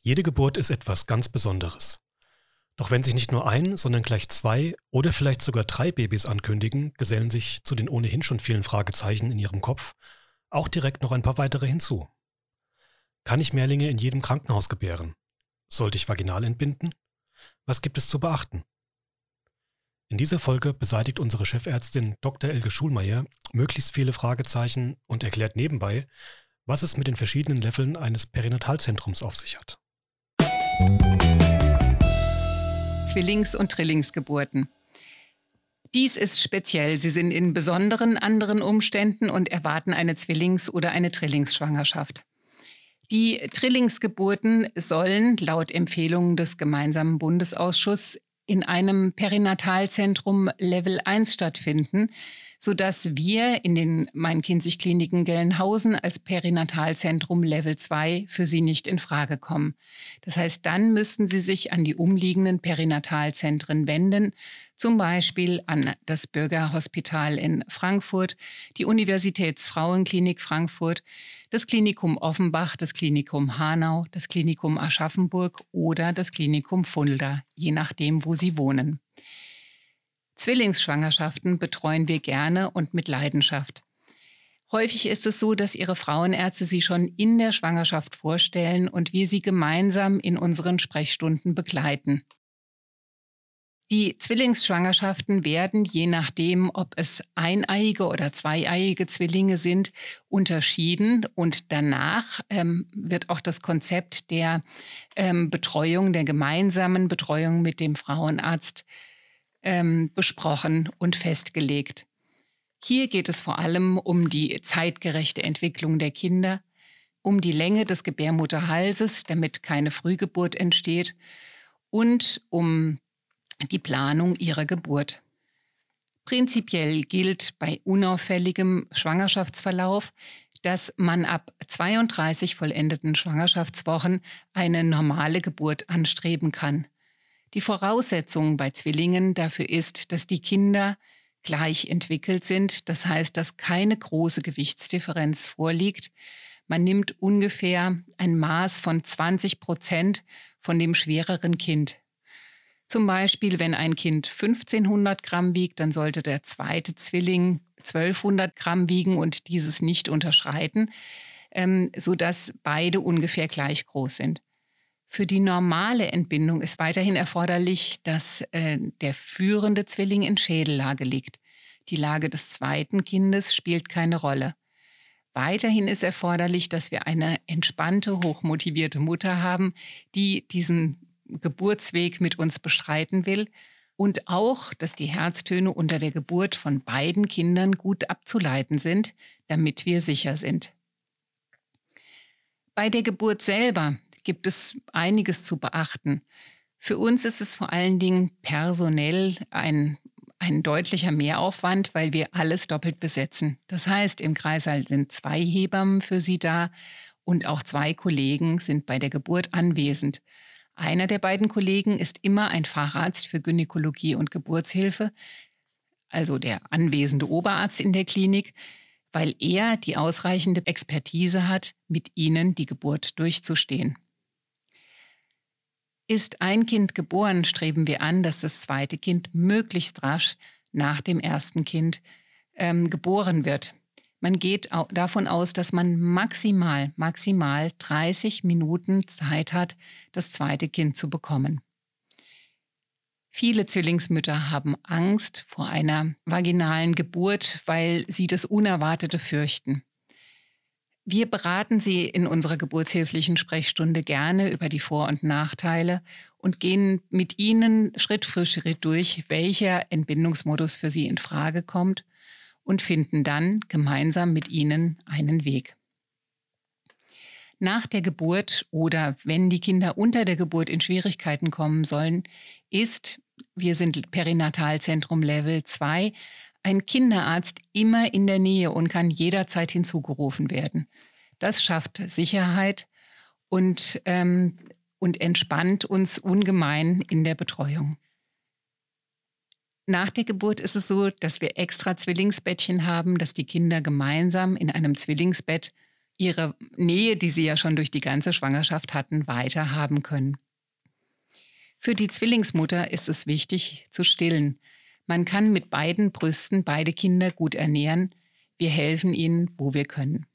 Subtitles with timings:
[0.00, 2.00] Jede Geburt ist etwas ganz Besonderes.
[2.76, 6.94] Doch wenn sich nicht nur ein, sondern gleich zwei oder vielleicht sogar drei Babys ankündigen,
[6.94, 9.94] gesellen sich zu den ohnehin schon vielen Fragezeichen in ihrem Kopf
[10.50, 12.08] auch direkt noch ein paar weitere hinzu.
[13.24, 15.14] Kann ich Mehrlinge in jedem Krankenhaus gebären?
[15.68, 16.94] Sollte ich vaginal entbinden?
[17.66, 18.62] Was gibt es zu beachten?
[20.08, 22.48] In dieser Folge beseitigt unsere Chefärztin Dr.
[22.48, 26.08] Elke Schulmeier möglichst viele Fragezeichen und erklärt nebenbei,
[26.64, 29.78] was es mit den verschiedenen Leveln eines Perinatalzentrums auf sich hat.
[33.06, 34.68] Zwillings- und Trillingsgeburten.
[35.94, 37.00] Dies ist speziell.
[37.00, 42.24] Sie sind in besonderen anderen Umständen und erwarten eine Zwillings- oder eine Trillingsschwangerschaft.
[43.10, 52.10] Die Trillingsgeburten sollen laut Empfehlungen des gemeinsamen Bundesausschusses in einem Perinatalzentrum Level 1 stattfinden,
[52.58, 59.38] sodass wir in den Main-Kinzig-Kliniken Gelnhausen als Perinatalzentrum Level 2 für Sie nicht in Frage
[59.38, 59.74] kommen.
[60.22, 64.32] Das heißt, dann müssten Sie sich an die umliegenden Perinatalzentren wenden,
[64.76, 68.36] zum Beispiel an das Bürgerhospital in Frankfurt,
[68.76, 71.02] die Universitätsfrauenklinik Frankfurt,
[71.50, 78.24] das Klinikum Offenbach, das Klinikum Hanau, das Klinikum Aschaffenburg oder das Klinikum Fulda, je nachdem,
[78.24, 79.00] wo Sie wohnen.
[80.38, 83.82] Zwillingsschwangerschaften betreuen wir gerne und mit Leidenschaft.
[84.70, 89.26] Häufig ist es so, dass ihre Frauenärzte sie schon in der Schwangerschaft vorstellen und wir
[89.26, 92.22] sie gemeinsam in unseren Sprechstunden begleiten.
[93.90, 99.92] Die Zwillingsschwangerschaften werden, je nachdem, ob es eineiige oder zweieiige Zwillinge sind,
[100.28, 101.24] unterschieden.
[101.34, 104.60] Und danach ähm, wird auch das Konzept der
[105.16, 108.84] ähm, Betreuung, der gemeinsamen Betreuung mit dem Frauenarzt
[109.62, 112.06] ähm, besprochen und festgelegt.
[112.82, 116.62] Hier geht es vor allem um die zeitgerechte Entwicklung der Kinder,
[117.22, 121.16] um die Länge des Gebärmutterhalses, damit keine Frühgeburt entsteht,
[121.90, 123.00] und um
[123.70, 125.22] die Planung ihrer Geburt.
[126.24, 130.12] Prinzipiell gilt bei unauffälligem Schwangerschaftsverlauf,
[130.62, 134.20] dass man ab 32 vollendeten Schwangerschaftswochen
[134.52, 136.86] eine normale Geburt anstreben kann.
[137.54, 140.98] Die Voraussetzung bei Zwillingen dafür ist, dass die Kinder
[141.42, 146.12] gleich entwickelt sind, das heißt, dass keine große Gewichtsdifferenz vorliegt.
[146.66, 150.24] Man nimmt ungefähr ein Maß von 20 Prozent
[150.60, 152.00] von dem schwereren Kind.
[152.86, 158.88] Zum Beispiel, wenn ein Kind 1500 Gramm wiegt, dann sollte der zweite Zwilling 1200 Gramm
[158.88, 160.90] wiegen und dieses nicht unterschreiten,
[161.50, 164.42] ähm, sodass beide ungefähr gleich groß sind.
[165.10, 171.40] Für die normale Entbindung ist weiterhin erforderlich, dass äh, der führende Zwilling in Schädellage liegt.
[171.88, 174.54] Die Lage des zweiten Kindes spielt keine Rolle.
[175.32, 179.72] Weiterhin ist erforderlich, dass wir eine entspannte, hochmotivierte Mutter haben,
[180.14, 183.48] die diesen Geburtsweg mit uns bestreiten will
[183.96, 189.14] und auch, dass die Herztöne unter der Geburt von beiden Kindern gut abzuleiten sind,
[189.46, 190.74] damit wir sicher sind.
[192.74, 196.22] Bei der Geburt selber gibt es einiges zu beachten.
[196.78, 199.98] Für uns ist es vor allen Dingen personell ein,
[200.38, 203.58] ein deutlicher Mehraufwand, weil wir alles doppelt besetzen.
[203.66, 206.70] Das heißt, im Kreißsaal sind zwei Hebammen für Sie da
[207.24, 210.22] und auch zwei Kollegen sind bei der Geburt anwesend.
[210.76, 215.12] Einer der beiden Kollegen ist immer ein Facharzt für Gynäkologie und Geburtshilfe,
[216.08, 218.54] also der anwesende Oberarzt in der Klinik,
[219.12, 223.98] weil er die ausreichende Expertise hat, mit ihnen die Geburt durchzustehen.
[226.08, 230.36] Ist ein Kind geboren, streben wir an, dass das zweite Kind möglichst rasch
[230.72, 232.00] nach dem ersten Kind
[232.54, 233.74] ähm, geboren wird.
[234.20, 239.76] Man geht davon aus, dass man maximal, maximal 30 Minuten Zeit hat,
[240.12, 241.60] das zweite Kind zu bekommen.
[243.30, 249.84] Viele Zwillingsmütter haben Angst vor einer vaginalen Geburt, weil sie das Unerwartete fürchten.
[251.10, 256.02] Wir beraten Sie in unserer geburtshilflichen Sprechstunde gerne über die Vor- und Nachteile
[256.36, 262.04] und gehen mit Ihnen Schritt für Schritt durch, welcher Entbindungsmodus für Sie in Frage kommt
[262.62, 265.76] und finden dann gemeinsam mit ihnen einen Weg.
[267.58, 272.24] Nach der Geburt oder wenn die Kinder unter der Geburt in Schwierigkeiten kommen sollen,
[272.68, 273.22] ist,
[273.54, 276.12] wir sind Perinatalzentrum Level 2,
[276.62, 280.88] ein Kinderarzt immer in der Nähe und kann jederzeit hinzugerufen werden.
[281.38, 282.88] Das schafft Sicherheit
[283.48, 284.58] und, ähm,
[284.98, 287.96] und entspannt uns ungemein in der Betreuung.
[289.86, 294.54] Nach der Geburt ist es so, dass wir extra Zwillingsbettchen haben, dass die Kinder gemeinsam
[294.54, 295.72] in einem Zwillingsbett
[296.18, 300.36] ihre Nähe, die sie ja schon durch die ganze Schwangerschaft hatten, weiter haben können.
[301.78, 304.58] Für die Zwillingsmutter ist es wichtig zu stillen.
[305.08, 308.14] Man kann mit beiden Brüsten beide Kinder gut ernähren.
[308.58, 310.26] Wir helfen ihnen, wo wir können.